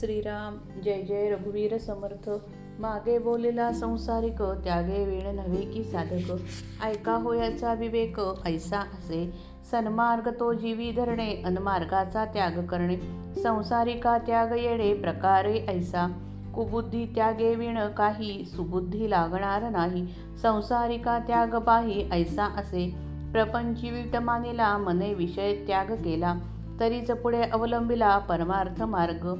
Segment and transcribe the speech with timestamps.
[0.00, 2.30] श्रीराम जय जय रघुवीर समर्थ.
[2.78, 6.32] मागे बोलेला संसारिक त्यागे वेळ नव्हे की साधक.
[6.84, 9.32] ऐका होयाचा विवेक ऐसा असे.
[9.70, 12.96] सन्मार्ग तो जीवी धरणे अनमार्गाचा त्याग करणे.
[13.42, 16.06] संसारिका त्याग येणे प्रकारे ऐसा.
[16.54, 20.06] कुबुद्धी त्यागे विण काही सुबुद्धी लागणार नाही.
[20.42, 22.94] संसारिका त्याग पाही ऐसा असे.
[23.32, 26.34] प्रपंची विट मानिला मने विषय त्याग केला.
[26.80, 29.34] तरीच पुढे अवलंबिला परमार्थ मार्ग.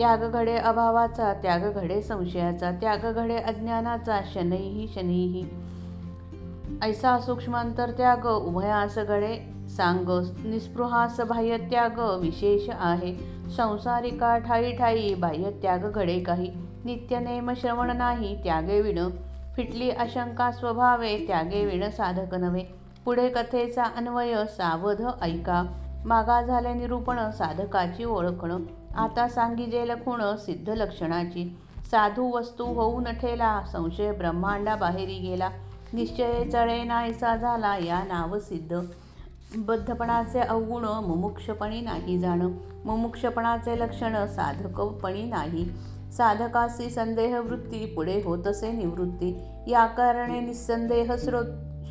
[0.00, 5.44] त्याग घडे अभावाचा त्याग घडे संशयाचा त्याग घडे अज्ञानाचा शनैही शनैही
[6.82, 13.16] ऐसा सूक्ष्मांतर त्याग उभयास घडे सांग निस्पृहास बाह्य त्याग विशेष आहे.
[13.56, 16.50] संसारिका ठाई ठाई बाह्य त्याग घडे काही.
[16.84, 19.10] नित्यनेम श्रवण नाही त्यागे विण.
[19.56, 22.64] फिटली अशंका स्वभावे त्यागे विण साधक नव्हे.
[23.04, 25.62] पुढे कथेचा अन्वय सावध ऐका.
[26.04, 28.60] मागा झाले निरूपण साधकाची ओळखणं.
[28.96, 31.58] आता सांगिजेल खुण सिद्ध लक्षणाची.
[31.90, 35.50] साधू वस्तू होऊन ठेला संशय ब्रह्मांडा बाहेरी गेला.
[35.92, 38.80] निश्चय चळे नाहीसा झाला या नाव सिद्ध.
[39.56, 42.50] बद्धपणाचे अवगुण मुमुक्षपणी नाही जाणं.
[42.84, 45.70] मुमुक्षपणाचे लक्षण साधकपणी नाही.
[46.12, 49.40] साधकासी संदेह वृत्ती पुढे होत असे निवृत्ती.
[49.66, 51.38] या कारणे निसंदेह स्रो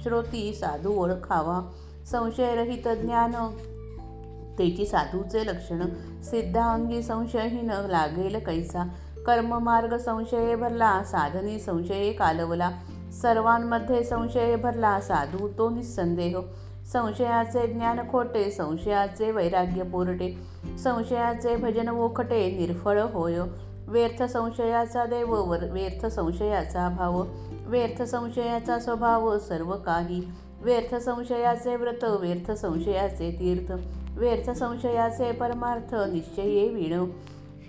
[0.03, 1.71] श्रोती साधू ओळखावा.
[2.05, 3.31] संशयरहित ज्ञान
[4.59, 5.85] तेची साधूचे लक्षण.
[6.23, 8.87] सिद्धांगी संशयहीन लागेल कैसा.
[9.25, 12.71] कर्ममार्ग संशय भरला साधनी संशय कालवला.
[13.21, 16.39] सर्वांमध्ये संशय भरला साधू तो निसंदेह
[16.93, 20.37] संशयाचे ज्ञान खोटे संशयाचे वैराग्य पोरटे.
[20.83, 23.39] संशयाचे भजन वोखटे निर्फळ होय.
[23.87, 27.23] व्यर्थ संशयाचा देव वर व्यर्थ संशयाचा भाव.
[27.65, 30.31] व्यर्थ संशयाचा स्वभाव सर्व काही.
[30.61, 33.71] व्यर्थ संशयाचे व्रत व्यर्थ संशयाचे तीर्थ.
[34.19, 37.05] व्यर्थ संशयाचे परमार्थ निश्चये विण.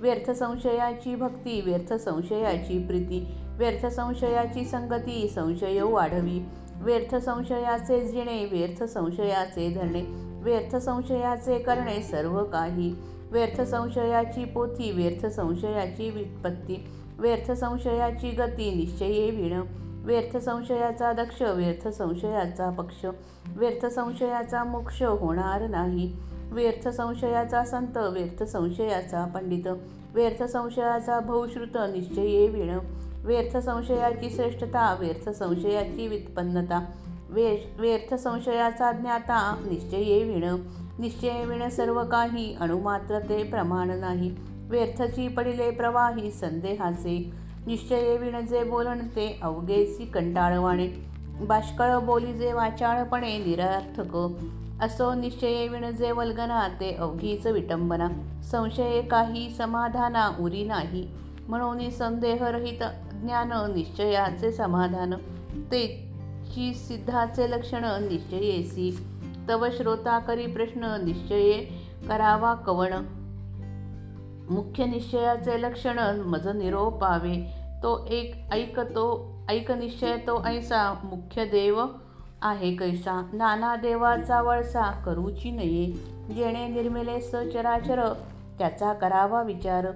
[0.00, 3.34] व्यर्थ संशयाची भक्ती व्यर्थ संशयाची प्रीती.
[3.58, 6.48] व्यर्थ संशयाची संगती संशय वाढवी.
[6.76, 10.02] व्यर्थ संशयाचे जिणे व्यर्थ संशयाचे धरणे.
[10.42, 12.94] व्यर्थ संशयाचे करणे सर्व काही.
[13.30, 16.88] व्यर्थ संशयाची पोथी व्यर्थ संशयाची व्युत्पत्ती.
[17.18, 19.62] व्यर्थ संशयाची गती निश्चये विण.
[20.06, 23.06] व्यर्थ संशयाचा दक्ष व्यर्थ संशयाचा पक्ष.
[23.48, 26.12] व्यर्थ संशयाचा मोक्ष होणार नाही.
[26.52, 29.66] व्यर्थ संशयाचा संत व्यर्थ संशयाचा पंडित.
[30.14, 32.78] व्यर्थ संशयाचा भौश्रुत निश्चये विण.
[33.24, 36.84] व्यर्थ संशयाची श्रेष्ठता व्यर्थ संशयाची व्युत्पन्नता.
[37.78, 40.44] व्यर्थ संशयाचा ज्ञाता निश्चये विण.
[40.98, 44.36] निश्चय विण सर्व काही अणुमात्र ते प्रमाण नाही.
[44.70, 47.32] व्यर्थची पडिले प्रवाही संदेहाचे.
[47.66, 50.88] निश्चये विण जे बोलण ते अवघेची कंटाळवाणे.
[51.40, 54.16] बाष्कळ बोली जे वाचाळपणे निरर्थक.
[54.82, 58.08] असो निश्चये विणजे वल्गना ते अवघीच विटंबना.
[58.42, 61.08] संशये काही समाधाना उरी नाही.
[61.48, 62.82] म्हणून संदेहरहित
[63.12, 65.14] ज्ञान निश्चयाचे समाधान.
[65.70, 68.98] तेची सिद्धाचे लक्षण निश्चयेसी.
[69.48, 71.68] तव श्रोता करी प्रश्न निश्चये
[72.08, 72.92] करावा कवण.
[74.50, 77.46] मुख्य निश्चयाचे लक्षण मज निरोपावे.
[77.82, 81.86] तो एक ऐकतो ऐक निश्चय तो ऐसा मुख्य देव.
[82.42, 83.26] आहे कैसा?
[83.32, 85.86] नाना देवाचा वळसा करूची नये.
[86.34, 88.12] जेणे निर्मिले सचराचर
[88.58, 89.86] त्याचा करावा विचार.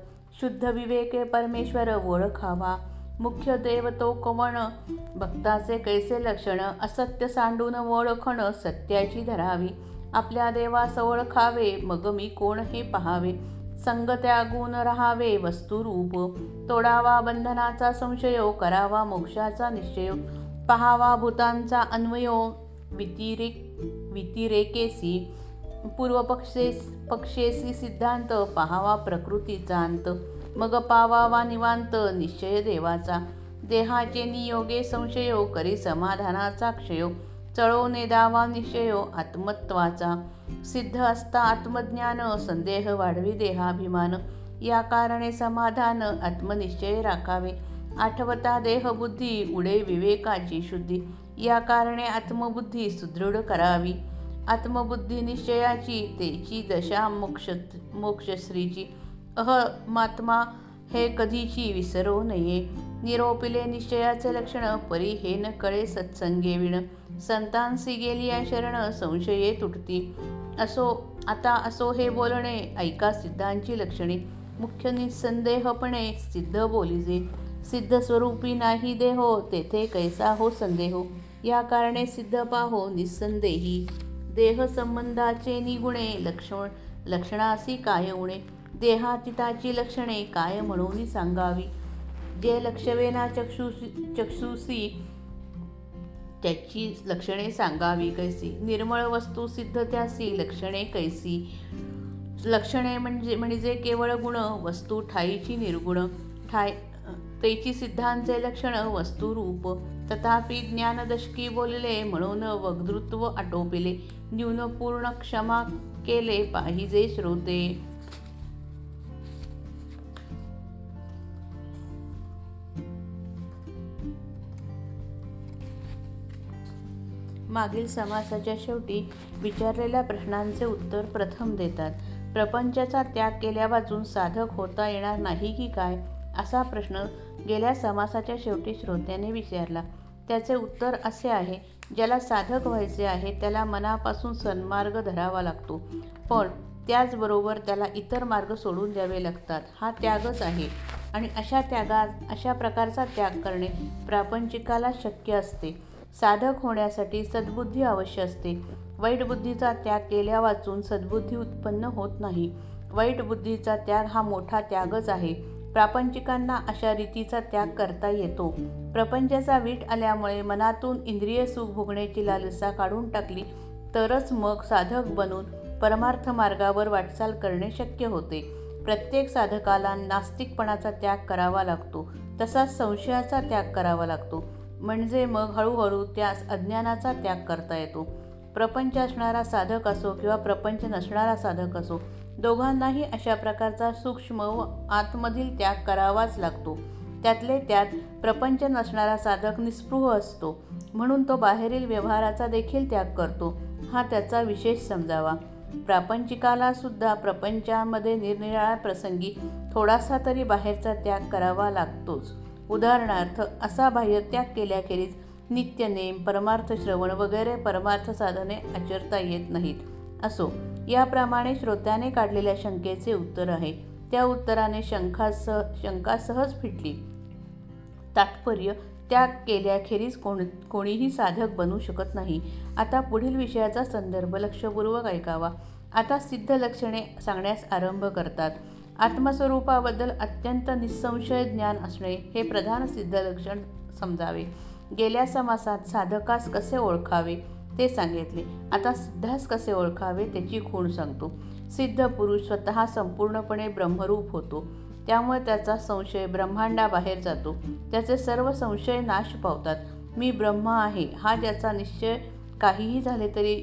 [0.41, 2.77] शुद्ध विवेके परमेश्वर ओळखावा.
[3.21, 4.57] मुख्य देव तो कवण
[5.17, 6.61] भक्ताचे कैसे लक्षण?
[6.83, 9.69] असत्य सांडून ओळखण सत्याची धरावी.
[10.15, 13.33] आपल्या देवास ओळखावे मग मी कोण हे पहावे?
[13.85, 16.39] संग त्यागून राहावे वस्तुरूप.
[16.69, 20.11] तोडावा बंधनाचा संशयो करावा मोक्षाचा निश्चय.
[20.69, 22.37] पहावा भूतांचा अन्वयो
[22.91, 23.57] वितिरेक
[24.13, 25.35] वितिरेकेसी
[25.99, 30.09] पूर्वपक्षेस पक्षेसी सिद्धांत पहावा प्रकृतीचा अंत
[30.57, 33.19] मग पावावा निवांत निश्चय देवाचा
[33.69, 37.09] देहाचे नियोगे संशयो करी समाधानाचा क्षयो
[37.57, 40.15] चळवणे दावा निश्चयो आत्मत्वाचा
[40.65, 44.15] सिद्ध असता आत्मज्ञान संदेह वाढवी देहाभिमान
[44.63, 51.01] या कारणे समाधान आत्मनिश्चय राखावे आठवता देहबुद्धी उडे विवेकाची शुद्धी.
[51.39, 53.93] या कारणे आत्मबुद्धी सुदृढ करावी.
[54.49, 57.51] आत्मबुद्धी निश्चयाची तेची दशा मोक्ष
[57.95, 58.95] मोक्षश्रीची.
[59.37, 60.43] अहमात्मा
[60.93, 62.69] हे कधीची विसरो नये.
[63.03, 66.83] निरोपिले निश्चयाचे लक्षण परी हे न कळे सत्संगे विण.
[67.19, 70.17] संतांसी गेली या शरण संशये तुटती.
[70.59, 74.17] असो आता असो हे बोलणे ऐका सिद्धांची लक्षणे.
[74.61, 77.44] मुख्य निसंदेहपणे सिद्ध बोलिजे.
[77.71, 81.05] सिद्ध स्वरूपी नाही देहो तेथे कैसा हो संदेहो?
[81.45, 83.87] या कारणे सिद्ध पाहो निसंदेही.
[84.35, 86.69] देह संबंधाचे निगुणे लक्षण
[87.07, 88.39] लक्षणासी काय उणे?
[88.81, 91.63] देहातीताची लक्षणे काय म्हणून सांगावी?
[92.43, 95.03] जे लक्षवेना चक्षुषी चक्षुसी
[96.43, 98.59] त्याची लक्षणे सांगावी कैसी?
[98.63, 101.55] निर्मळ वस्तू सिद्ध त्यासी लक्षणे कैसी?
[102.45, 106.07] लक्षणे म्हणजे म्हणजे केवळ गुण वस्तू ठाईची निर्गुण
[106.53, 106.75] ठाय
[107.43, 109.69] तैची सिद्धांचे लक्षण वस्तुरूप
[110.11, 113.97] तथापि ज्ञानदशकी बोलले म्हणून वक्तृत्व आटोपिले
[114.33, 115.63] न्यूनपूर्ण क्षमा
[116.07, 117.95] केले पाहिजे श्रोते.
[127.49, 131.91] मागील समासाच्या शेवटी विचारलेल्या प्रश्नांचे उत्तर प्रथम देतात.
[132.33, 136.14] प्रपंचाचा त्याग केल्यावाचून साधक होता येणार नाही की काय?
[136.39, 137.05] असा प्रश्न
[137.49, 139.83] गेल्या समासाच्या शेवटी श्रोत्याने विचारला.
[140.29, 141.59] त्याचे उत्तर असे आहे
[141.97, 145.83] ज्याला साधक व्हायचे आहे त्याला मनापासून सन्मार्ग धरावा लागतो.
[146.31, 146.49] पण
[146.89, 149.61] त्याचबरोबर त्याला इतर मार्ग सोडून द्यावे लागतात.
[149.81, 150.69] हा त्यागच आहे.
[151.15, 152.01] आणि अशा त्यागा
[152.31, 153.69] अशा प्रकारचा त्याग करणे
[154.09, 155.83] प्रापंचिकाला शक्य असते.
[156.21, 158.63] साधक होण्यासाठी सद्बुद्धी अवश्य असते.
[158.99, 162.55] वाईट बुद्धीचा त्याग केल्या वाचून सद्बुद्धी उत्पन्न होत नाही.
[162.91, 165.54] वाईट बुद्धीचा त्याग हा मोठा त्यागच आहे.
[165.75, 168.49] प्रापंचिकांना अशा रीतीचा त्याग करता येतो.
[168.93, 173.43] प्रपंचाचा वीट आल्यामुळे मनातून इंद्रिय सुख भोगण्याची लालसा काढून टाकली
[173.95, 175.45] तरच मग साधक बनून
[175.79, 178.41] परमार्थ मार्गावर वाटचाल करणे शक्य होते.
[178.85, 184.45] प्रत्येक साधकाला नास्तिकपणाचा त्याग करावा लागतो तसाच संशयाचा त्याग करावा लागतो.
[184.81, 188.07] म्हणजे मग हळूहळू त्यास अज्ञानाचा त्याग करता येतो.
[188.55, 192.01] प्रपंच असणारा साधक असो किंवा प्रपंच नसणारा साधक असो
[192.39, 196.79] दोघांनाही अशा प्रकारचा सूक्ष्म व आतमधील त्याग करावाच लागतो.
[197.23, 197.87] त्यातले त्यात
[198.23, 200.63] प्रपंच नसणारा साधक निस्पृह असतो.
[200.95, 203.61] म्हणून तो बाहेरील व्यवहाराचा देखील त्याग करतो.
[203.93, 205.33] हा त्याचा विशेष समजावा.
[205.87, 209.41] प्रापंचिकाला सुद्धा प्रपंचामध्ये निरनिराळ्या प्रसंगी
[209.73, 212.33] थोडासा तरी बाहेरचा त्याग करावा लागतोच.
[212.71, 215.15] उदाहरणार्थ असा बाह्य त्याग केल्याखेरीज
[215.51, 219.77] नित्यनेम परमार्थ श्रवण वगैरे परमार्थ साधने आचरता येत नाहीत.
[220.23, 220.53] असो
[220.89, 223.73] याप्रमाणे श्रोत्याने काढलेल्या शंकेचे उत्तर आहे.
[224.11, 226.93] त्या उत्तराने शंकासह शंका सहज फिटली.
[228.17, 228.73] तात्पर्य
[229.11, 232.41] त्या केल्याखेरीज कोण कोणीही साधक बनू शकत नाही.
[232.77, 235.51] आता पुढील विषयाचा संदर्भ लक्षपूर्वक ऐकावा.
[235.95, 238.51] आता सिद्ध लक्षणे सांगण्यास आरंभ करतात.
[238.99, 243.59] आत्मस्वरूपाबद्दल अत्यंत निसंशय ज्ञान असणे हे प्रधान सिद्ध लक्षण
[244.01, 244.45] समजावे.
[244.99, 247.54] गेल्या समासात साधकास कसे ओळखावे?
[247.79, 248.45] ते सांगितले.
[248.73, 251.33] आता सिद्धास कसे ओळखावे त्याची खूण सांगतो.
[251.71, 254.67] सिद्ध पुरुष स्वतः संपूर्णपणे ब्रह्मरूप होतो.
[255.07, 257.55] त्यामुळे त्याचा संशय ब्रह्मांडाबाहेर जातो.
[257.91, 259.77] त्याचे सर्व संशय नाश पावतात.
[260.17, 261.09] मी ब्रह्म आहे.
[261.19, 262.17] हा ज्याचा निश्चय
[262.61, 263.55] काहीही झाले तरी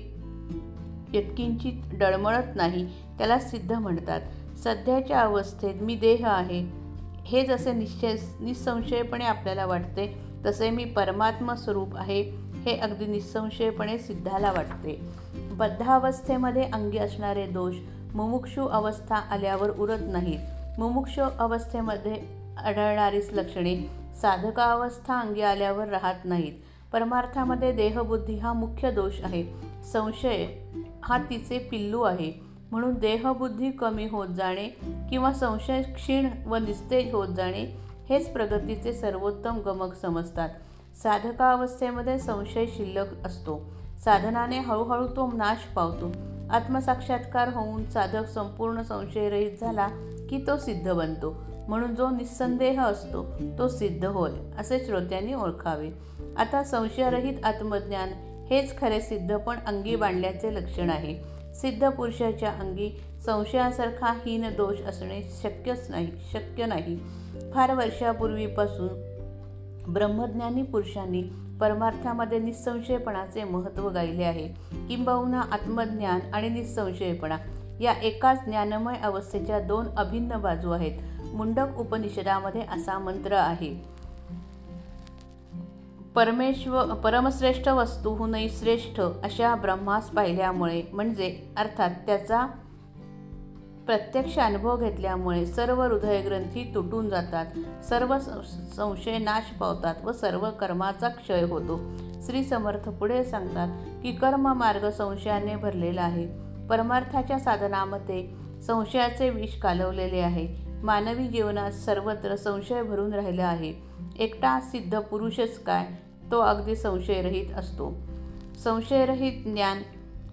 [1.13, 2.85] यत्किंचित डळमळत नाही
[3.17, 4.21] त्याला सिद्ध म्हणतात.
[4.57, 6.81] सध्याच्या अवस्थेत मी देह आहे.
[7.25, 12.50] हे जसे निश्चय निसंशयपणे आपल्याला वाटते तसे मी परमात्मा स्वरूप आहे.
[12.65, 15.09] हे अगदी निसंशयपणे सिद्धाला वाटते.
[15.35, 17.75] बद्धावस्थेमध्ये अंगी असणारे दोष
[18.15, 20.39] मुमुक्षू अवस्था आल्यावर उरत नाहीत.
[20.79, 22.15] मुमुक्षू अवस्थेमध्ये
[22.57, 23.75] आढळणारीच लक्षणे
[24.21, 26.53] साधकावस्था अंगी आल्यावर राहत नाहीत.
[26.93, 29.43] परमार्थामध्ये देहबुद्धी हा मुख्य दोष आहे.
[29.93, 30.47] संशय
[31.03, 32.33] हा तिचे पिल्लू आहे.
[32.71, 34.67] म्हणून देहबुद्धी कमी होत जाणे
[35.09, 37.77] किंवा संशय क्षीण व निस्तेज होत जाणे
[38.09, 40.49] हेच प्रगतीचे सर्वोत्तम गमक समजतात.
[40.95, 43.73] साधकावस्थेमध्ये संशय शिल्लक असतो.
[44.05, 46.11] साधनाने हळूहळू तो नाश पावतो.
[46.51, 49.87] आत्मसाक्षात्कार होऊन साधक संपूर्ण संशयरहित झाला
[50.29, 51.35] की तो सिद्ध बनतो.
[51.67, 53.25] म्हणून जो निस्संदेह असतो
[53.57, 55.89] तो सिद्ध होय असे श्रोत्यांनी ओळखावे.
[56.37, 58.09] आता संशयरहित आत्मज्ञान
[58.49, 61.41] हेच खरे सिद्ध पण अंगी बांधल्याचे लक्षण आहे.
[61.53, 66.99] सिद्ध पुरुषाच्या अंगी संशयासारखा हीन दोष असणे शक्यच नाही शक्य नाही.
[67.53, 68.89] फार वर्षापूर्वीपासून
[69.87, 71.23] ब्रह्मज्ञानी पुरुषांनी
[71.61, 74.47] परमार्थामध्ये निसंशयपणाचे महत्त्व गायले आहे.
[74.87, 77.37] किंबहुना आत्मज्ञान आणि निसंशयपणा
[77.81, 80.99] या एकाच ज्ञानमय अवस्थेच्या दोन अभिन्न बाजू आहेत.
[81.33, 83.91] मुंडक उपनिषदामध्ये असा मंत्र आहे.
[86.15, 92.47] परमेश्वर परमश्रेष्ठ वस्तूहूनही श्रेष्ठ अशा ब्रह्मास पाहिल्यामुळे म्हणजे अर्थात त्याचा
[93.91, 97.45] प्रत्यक्ष अनुभव घेतल्यामुळे सर्व हृदयग्रंथी तुटून जातात
[97.83, 98.19] सर्व
[98.75, 101.79] संशय नाश पावतात व सर्व कर्माचा क्षय होतो.
[102.25, 103.67] श्री समर्थ पुढे सांगतात
[104.03, 106.27] की कर्म मार्ग संशयाने भरलेला आहे.
[106.67, 108.29] परमार्थाच्या साधनामध्ये
[108.67, 110.55] संशयाचे विष कालवलेले आहे.
[110.83, 113.73] मानवी जीवनात सर्वत्र संशय भरून राहिला आहे.
[114.19, 115.85] एकटा सिद्ध पुरुषच काय
[116.31, 117.93] तो अगदी संशयरहित असतो.
[118.63, 119.77] संशयरहित ज्ञान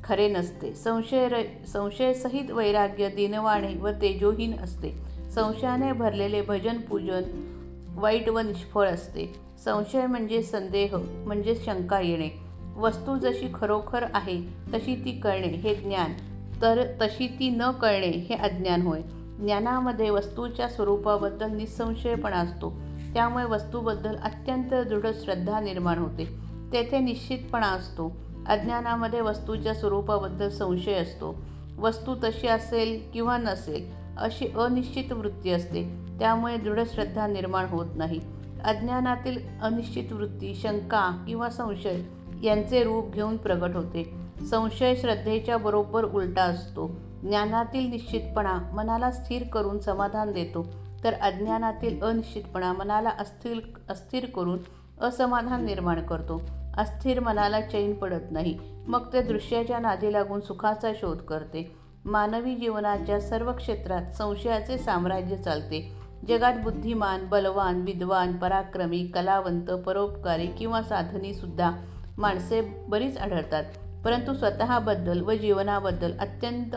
[0.09, 0.75] खरे नसते.
[0.75, 4.93] संशय र संशयसहित वैराग्य दिनवाणे व तेजोहीन असते.
[5.35, 7.23] संशयाने भरलेले भजन पूजन
[7.97, 9.35] वाईट व निष्फळ असते.
[9.65, 10.97] संशय म्हणजे संदेह
[11.27, 12.29] म्हणजे शंका येणे.
[12.77, 14.43] वस्तू जशी खरोखर आहे
[14.75, 16.12] तशी ती कळणे हे ज्ञान.
[16.62, 19.00] तर तशी ती न कळणे हे अज्ञान होय.
[19.41, 22.71] ज्ञानामध्ये वस्तूच्या स्वरूपाबद्दल निसंशयपणा असतो.
[23.15, 26.25] त्यामुळे वस्तूबद्दल अत्यंत दृढ श्रद्धा निर्माण होते.
[26.73, 28.27] तेथे निश्चितपणा असतो.
[28.49, 31.37] अज्ञानामध्ये वस्तूच्या स्वरूपाबद्दल संशय असतो.
[31.78, 35.85] वस्तू तशी असेल किंवा नसेल अशी अनिश्चित वृत्ती असते.
[36.19, 38.21] त्यामुळे दृढ श्रद्धा निर्माण होत नाही.
[38.64, 42.02] अज्ञानातील अनिश्चित वृत्ती शंका किंवा संशय
[42.43, 44.14] यांचे रूप घेऊन प्रगट होते.
[44.50, 46.90] संशय श्रद्धेच्या बरोबर उलटा असतो.
[47.23, 50.67] ज्ञानातील निश्चितपणा मनाला स्थिर करून समाधान देतो.
[51.05, 53.59] तर अज्ञानातील अनिश्चितपणा मनाला अस्थिर
[53.90, 54.59] अस्थिर करून
[55.00, 56.43] असमाधान निर्माण करतो.
[56.78, 58.58] अस्थिर मनाला चैन पडत नाही.
[58.88, 61.76] मग ते दृश्याच्या नादी लागून सुखाचा शोध करते.
[62.04, 65.92] मानवी जीवनाच्या सर्व क्षेत्रात संशयाचे साम्राज्य चालते
[66.28, 71.70] जगात बुद्धिमान बलवान विद्वान पराक्रमी कलावंत परोपकारी किंवा साधनी सुद्धा
[72.18, 73.64] माणसे बरीच आढळतात.
[74.04, 76.76] परंतु स्वतःबद्दल व जीवनाबद्दल अत्यंत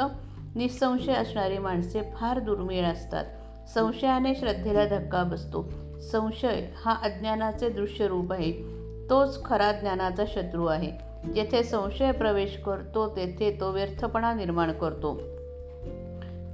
[0.56, 3.26] निसंशय असणारी माणसे फार दुर्मिळ असतात.
[3.70, 5.70] संशयाने श्रद्धेला धक्का बसतो.
[6.00, 8.81] संशय हा अज्ञानाचे दृश्य रूप आहे.
[9.12, 10.92] तोच खरा ज्ञानाचा शत्रू आहे.
[11.36, 15.20] जेथे संशय प्रवेश करतो तेथे तो व्यर्थपणा निर्माण करतो.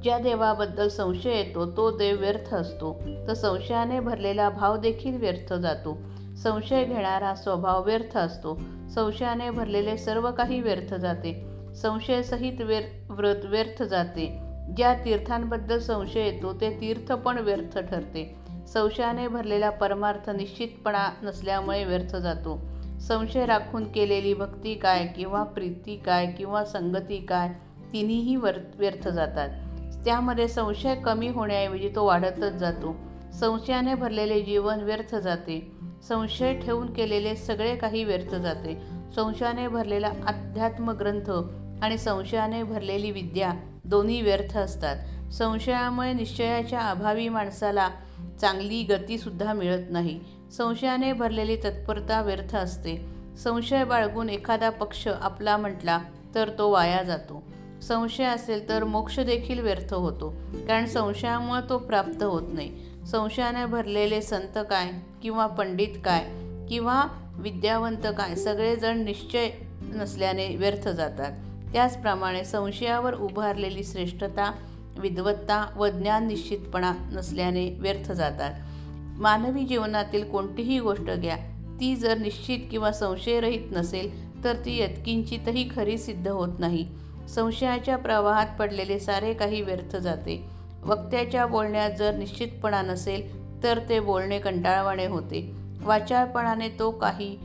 [0.04, 3.02] ज्या देवाबद्दल संशय येतो तो देव व्यर्थ असतो.
[3.28, 5.98] तर संशयाने भरलेला भाव देखील व्यर्थ जातो.
[6.44, 8.60] संशय घेणारा स्वभाव व्यर्थ असतो.
[8.96, 11.46] संशयाने भरलेले सर्व काही व्यर्थ जाते.
[11.76, 14.40] संशयसहित व्यर् व्रत व्यर्थ जाते.
[14.78, 18.47] ज्या तीर्थांबद्दल संशय येतो ते तीर्थ पण व्यर्थ ठरते.
[18.68, 22.60] संशयाने भरलेला परमार्थ निश्चितपणा नसल्यामुळे व्यर्थ जातो.
[23.02, 27.50] संशय राखून केलेली भक्ती काय किंवा प्रीती काय किंवा संगती काय
[27.94, 29.50] तिन्हीही वर व्यर्थ जातात.
[30.06, 32.96] त्यामध्ये संशय कमी होण्याऐवजी तो वाढतच जातो.
[33.34, 35.72] संशयाने भरलेले जीवन व्यर्थ जाते.
[36.08, 38.82] संशय ठेवून केलेले सगळे काही व्यर्थ जाते.
[39.16, 41.32] संशयाने भरलेला अध्यात्म ग्रंथ
[41.84, 43.54] आणि संशयाने भरलेली विद्या
[43.88, 44.98] दोन्ही व्यर्थ असतात.
[45.34, 47.90] संशयामुळे निश्चयाच्या अभावी माणसाला
[48.42, 50.20] चांगली गतीसुद्धा मिळत नाही.
[50.58, 53.06] संशयाने भरलेली तत्परता व्यर्थ असते.
[53.38, 56.00] संशय बाळगून एखादा पक्ष आपला म्हटला
[56.36, 57.44] तर तो वाया जातो.
[57.82, 60.34] संशय असेल तर मोक्ष देखील व्यर्थ होतो.
[60.68, 62.78] कारण संशयामुळे तो प्राप्त होत नाही.
[63.06, 64.92] संशयाने भरलेले संत काय
[65.24, 66.26] किंवा पंडित काय
[66.70, 67.06] किंवा
[67.38, 69.50] विद्यावंत काय सगळेजण निश्चय
[69.82, 71.32] नसल्याने व्यर्थ जातात.
[71.74, 74.52] त्याचप्रमाणे संशयावर उभारलेली श्रेष्ठता
[75.00, 78.54] विद्वत्ता व ज्ञान निश्चितपणा नसल्याने व्यर्थ जातात.
[79.20, 81.38] मानवी जीवनातील कोणतीही गोष्ट घ्या
[81.80, 86.88] ती जर निश्चित किंवा संशयरहित नसेल तर ती यत्किंचितही खरी सिद्ध होत नाही.
[87.30, 90.46] संशयाच्या प्रवाहात पडलेले सारे काही व्यर्थ जाते.
[90.86, 95.52] वक्त्याच्या बोलण्यात जर निश्चितपणा नसेल तर ते बोलणे कंटाळवाणे होते.
[95.82, 97.38] वाचाळपणाने तो काही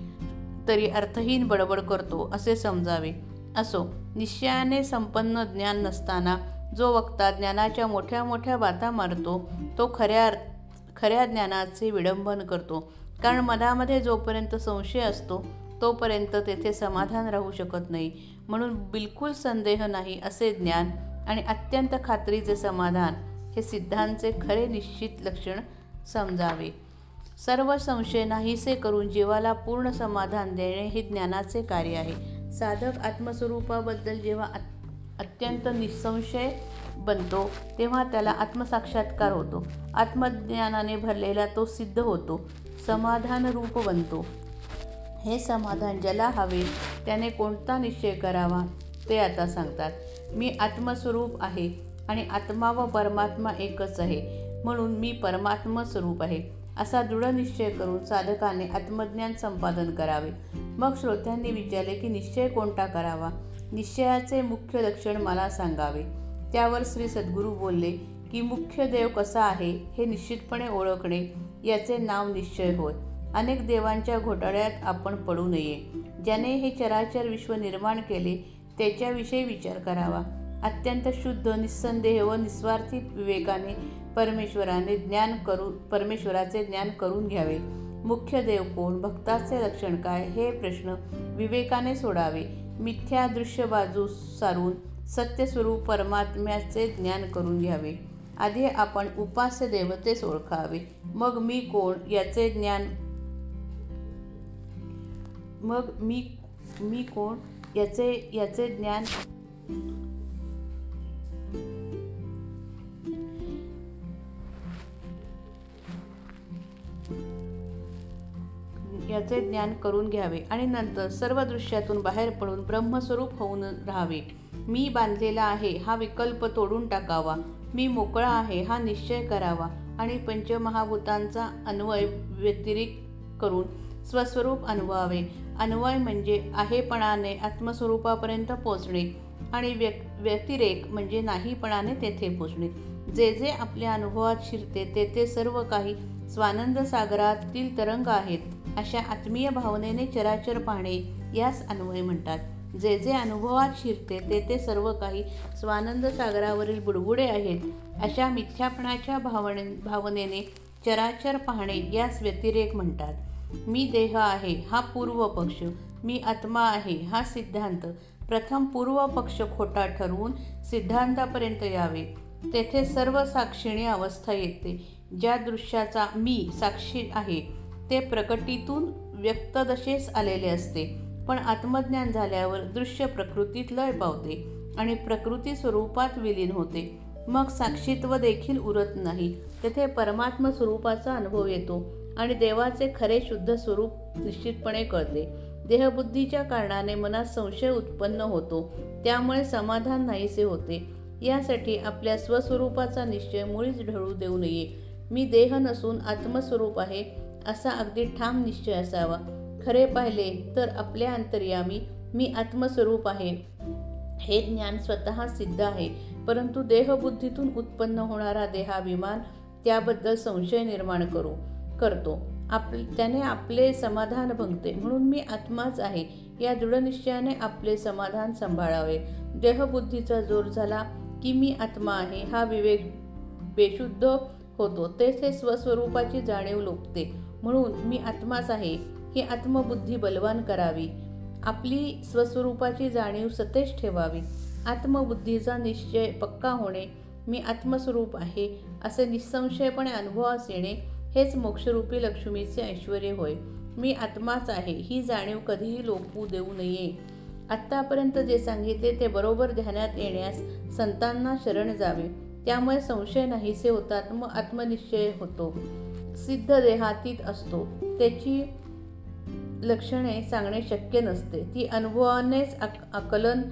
[0.69, 3.32] तरी अर्थहीन बडबड करतो असे समजावे.
[3.57, 3.85] असो
[4.17, 6.37] निश्चयाने संपन्न ज्ञान नसताना
[6.77, 10.31] जो वक्ता ज्ञानाच्या मोठ्या मोठ्या बाता मारतो तो खऱ्या
[10.97, 12.93] खऱ्या ज्ञानाचे विडंबन करतो.
[13.23, 15.45] कारण मनामध्ये जोपर्यंत संशय असतो
[15.83, 18.11] तोपर्यंत तेथे समाधान राहू शकत नाही.
[18.49, 20.91] म्हणून बिलकुल संदेह नाही असे ज्ञान
[21.29, 23.15] आणि अत्यंत खात्रीचे समाधान
[23.57, 25.61] हे सिद्धांचे खरे निश्चित लक्षण
[26.13, 26.71] समजावे.
[27.47, 32.42] सर्व संशय नाहीसे करून जीवाला पूर्ण समाधान देणे हे ज्ञानाचे कार्य आहे.
[32.53, 34.47] साधक आत्मस्वरूपाबद्दल जेव्हा
[35.19, 36.51] अत्यंत निसंशय
[36.97, 39.67] बनतो तेव्हा त्याला आत्मसाक्षात्कार होतो.
[39.95, 42.41] आत्मज्ञानाने भरलेला तो सिद्ध होतो.
[42.87, 44.27] समाधान रूप बनतो.
[45.21, 46.63] हे समाधान ज्याला हवे
[47.07, 48.67] त्याने कोणता निश्चय करावा
[49.09, 49.93] ते आता सांगतात.
[50.35, 56.62] मी आत्मस्वरूप आहे आणि आत्मा व परमात्मा एकच आहे म्हणून मी परमात्मा स्वरूप आहे.
[56.79, 60.31] असा दृढ निश्चय करून साधकाने आत्मज्ञान संपादन करावे.
[60.55, 63.31] मग श्रोत्यांनी विचारले की निश्चय कोणता करावा?
[63.73, 66.03] निश्चयाचे मुख्य लक्षण मला सांगावे.
[66.53, 67.91] त्यावर श्री सद्गुरू बोलले
[68.33, 71.27] की मुख्य देव कसा आहे हे निश्चितपणे ओळखणे
[71.65, 72.93] याचे नाव निश्चय होय.
[73.35, 75.93] अनेक देवांच्या घोटाळ्यात आपण पडू नये.
[76.25, 78.37] ज्याने हे चराचर विश्व निर्माण केले
[78.79, 80.39] त्याच्याविषयी विचार करावा.
[80.65, 87.59] अत्यंत शुद्ध निस्संदेह व निस्वार्थी विवेकाने परमेश्वराने ज्ञान करू परमेश्वराचे ज्ञान करून घ्यावे.
[88.05, 89.01] मुख्य देव कोण?
[89.01, 90.29] भक्ताचे लक्षण काय?
[90.29, 90.95] हे प्रश्न
[91.37, 92.45] विवेकाने सोडावे.
[92.81, 94.73] मिथ्या दृश्य बाजू सारून
[95.07, 97.95] सत्यस्वरूप परमात्म्याचे ज्ञान करून घ्यावे.
[98.39, 102.11] आधी आपण उपास्य देवतेस ओळखावे मग मी कोण?
[102.11, 102.83] याचे ज्ञान
[105.67, 106.31] मग मी
[106.81, 107.37] मी कोण?
[107.77, 109.05] याचे याचे ज्ञान
[119.13, 124.21] याचे ज्ञान करून घ्यावे आणि नंतर सर्व दृश्यातून बाहेर पडून ब्रह्मस्वरूप होऊन राहावे.
[124.69, 127.37] मी बांधलेला आहे हा विकल्प तोडून टाकावा.
[127.75, 129.69] मी मोकळा आहे हा निश्चय करावा.
[129.99, 132.05] आणि पंचमहाभूतांचा अन्वय
[132.39, 133.65] व्यतिरिक्त करून
[134.05, 135.23] स्वस्वरूप अनुभवावे.
[135.59, 139.05] अन्वय म्हणजे आहेपणाने आत्मस्वरूपापर्यंत पोचणे
[139.53, 139.91] आणि व्य
[140.21, 142.69] व्यतिरेक म्हणजे नाहीपणाने तेथे पोचणे
[143.13, 145.95] जे जे आपल्या अनुभवात शिरते तेथे ते सर्व काही
[146.29, 148.39] स्वानंद सागरातील तरंग आहेत.
[148.77, 152.39] अशा आत्मीय भावनेने चराचर पाहणे यास अन्वय म्हणतात.
[152.81, 155.25] जे जे अनुभवात शिरते ते ते सर्व काही
[155.61, 157.61] स्वानंद सागरावरील बुडबुडे आहेत.
[158.03, 160.55] अशा मिथ्यापणाच्या भावने भावनेने
[160.87, 163.15] चराचर पाहणे यास व्यतिरेक म्हणतात.
[163.67, 165.63] मी देह आहे हा पूर्व पक्ष.
[166.05, 167.87] मी आत्मा आहे हा सिद्धांत.
[168.29, 170.33] प्रथम पूर्व पक्ष खोटा ठरवून
[170.71, 172.15] सिद्धांतापर्यंत यावे.
[172.53, 174.99] तेथे सर्व साक्षिणी अवस्था येते.
[175.21, 177.62] ज्या दृश्याचा मी साक्षी आहे
[177.93, 178.85] ते प्रकटीतून
[179.15, 180.85] व्यक्तदशेस आलेले असते
[181.29, 186.99] पण आत्मज्ञान झाल्यावर दृश्य प्रकृतीत लय पावते आणि प्रकृती स्वरूपात विलीन होते.
[187.29, 189.35] मग साक्षीत्व देखील उरत नाही.
[189.63, 195.37] तेथे परमात्म स्वरूपाचा अनुभव येतो आणि देवाचे खरे शुद्ध स्वरूप निश्चितपणे कळते.
[195.69, 198.73] देहबुद्धीच्या कारणाने मनात संशय उत्पन्न होतो
[199.05, 200.87] त्यामुळे समाधान नाहीसे होते.
[201.23, 204.93] यासाठी आपल्या स्वस्वरूपाचा निश्चय मुळीच ढळू देऊ नये.
[205.11, 209.17] मी देह नसून आत्मस्वरूप आहे असा अगदी ठाम निश्चय असावा.
[209.67, 211.81] खरे पाहिले तर आपल्या अंतर्यामी
[212.15, 213.53] मी आत्मस्वरूप आहे.
[214.21, 215.89] हे ज्ञान स्वतः सिद्ध आहे.
[216.27, 219.19] परंतु देहबुद्धीतून उत्पन्न होणारा देहाभिमान
[219.65, 221.31] त्याबद्दल संशय निर्माण करू
[221.81, 222.19] करतो.
[222.51, 224.75] आप त्याने आपले समाधान भंगते.
[224.75, 226.05] म्हणून मी आत्माच आहे.
[226.41, 228.99] या दृढनिश्चयाने आपले समाधान सांभाळावे.
[229.21, 230.83] देहबुद्धीचा जोर झाला
[231.23, 232.93] की मी आत्मा आहे हा विवेक
[233.41, 234.05] बेशुद्ध
[234.59, 234.89] होतो.
[234.89, 237.32] तेथे स्वस्वरूपाची जाणीव लोपते.
[237.43, 238.79] म्हणून मी आत्माच आहे.
[239.15, 240.89] ही आत्मबुद्धी बलवान करावी.
[241.43, 244.21] आपली स्वस्वरूपाची जाणीव सतेज ठेवावी.
[244.67, 246.87] आत्मबुद्धीचा निश्चय पक्का होणे
[247.29, 250.73] मी आत्मस्वरूप आहे असे निसंशयपणे अनुभवास येणे
[251.15, 253.35] हेच मोक्षरूपी लक्ष्मीचे ऐश्वर होय.
[253.77, 256.99] मी आत्माच आहे ही जाणीव कधीही लोपू देऊ नये.
[257.51, 260.41] आत्तापर्यंत जे सांगितले ते बरोबर ध्यानात येण्यास
[260.77, 262.09] संतांना शरण जावे.
[262.47, 265.59] त्यामुळे संशय नाहीसे होतात मग आत्मनिश्चय होतो.
[266.17, 267.69] सिद्ध देहातीत असतो.
[267.99, 268.53] त्याची
[269.63, 271.43] लक्षणे सांगणे शक्य नसते.
[271.55, 272.57] ती अनुभवानेच
[272.93, 273.43] आकलन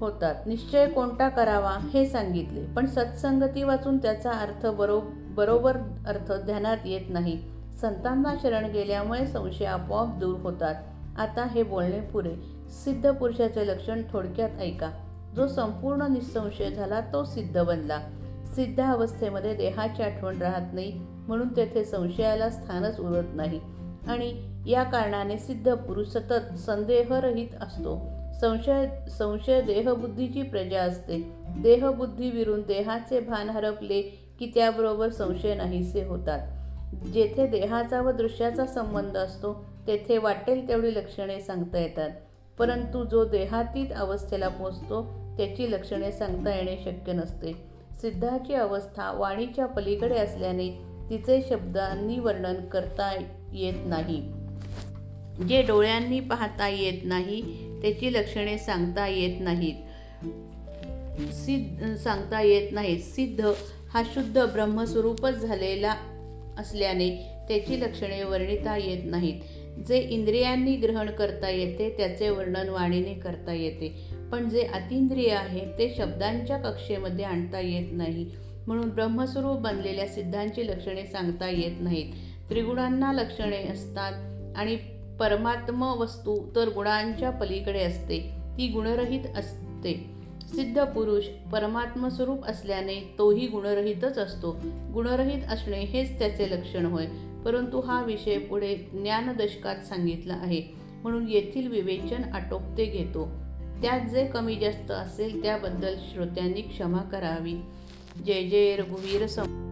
[0.00, 0.34] होतात.
[0.46, 2.66] निश्चय कोणता करावा हे सांगितले.
[2.66, 5.76] पण सत्संगती वाचून त्याचा अर्थ बरो बरोबर
[6.06, 7.42] अर्थ ध्यानात येत नाही.
[7.80, 10.74] संतांना शरण गेल्यामुळे संशय आपोआप दूर होतात.
[11.18, 12.34] आता हे बोलणे पुरे.
[12.84, 14.90] सिद्ध पुरुषाचे लक्षण थोडक्यात ऐका.
[15.36, 17.98] जो संपूर्ण निसंशय झाला तो सिद्ध बनला.
[18.54, 20.92] सिद्ध अवस्थेमध्ये देहाची आठवण राहत नाही
[21.28, 23.60] म्हणून तेथे संशयाला स्थानच उरत नाही.
[24.08, 28.02] आणि या कारणाने सिद्ध पुरुष सतत संदेहरहित असतो.
[28.40, 31.32] संशय संशय देहबुद्धीची प्रजा असते.
[31.46, 34.02] देहबुद्धी विरून देहाचे भान हरपले
[34.38, 36.48] की त्याबरोबर संशय नाहीसे होतात.
[37.14, 42.10] जेथे देहाचा व दृश्याचा संबंध असतो तेथे वाटेल तेवढी लक्षणे सांगता येतात.
[42.58, 45.02] परंतु जो देहातीत अवस्थेला पोचतो
[45.36, 47.67] त्याची लक्षणे सांगता येणे शक्य नसते.
[48.02, 50.68] सिद्धाची अवस्था वाणीच्या पलीकडे असल्याने
[51.10, 53.12] तिचे शब्दांनी वर्णन करता
[53.52, 54.22] येत नाही.
[55.48, 57.42] जे डोळ्यांनी पाहता येत नाही
[57.82, 59.74] त्याची लक्षणे सांगता येत नाहीत.
[61.32, 63.02] सिद्ध सांगता येत नाहीत.
[63.02, 63.52] सिद्ध
[63.90, 65.94] हा शुद्ध ब्रह्मस्वरूपच झालेला
[66.58, 67.10] असल्याने
[67.48, 69.40] त्याची लक्षणे वर्णिता येत नाहीत.
[69.88, 74.17] जे इंद्रियांनी ग्रहण करता येते त्याचे वर्णन वाणीने करता येते.
[74.32, 78.30] पण जे अतिंद्रिय आहे ते शब्दांच्या कक्षेमध्ये आणता येत नाही.
[78.66, 82.12] म्हणून ब्रह्मस्वरूप बनलेल्या सिद्धांची लक्षणे सांगता येत नाहीत.
[82.50, 84.12] त्रिगुणांना लक्षणे असतात
[84.56, 84.76] आणि
[85.20, 88.30] परमात्म वस्तू तर गुणांच्या पलीकडे असते.
[88.58, 90.18] ती गुणरहित असते.
[90.54, 94.56] सिद्ध पुरुष परमात्मस्वरूप असल्याने तोही गुणरहितच असतो.
[94.64, 97.06] गुणरहित असणे हेच त्याचे लक्षण होय.
[97.44, 100.62] परंतु हा विषय पुढे ज्ञानदशकात सांगितला आहे.
[101.02, 103.28] म्हणून येथील विवेचन आटोपते घेतो.
[103.82, 107.54] त्यात जे कमी जास्त असेल त्याबद्दल श्रोत्यांनी क्षमा करावी.
[108.26, 109.67] जय जय रघुवीर सम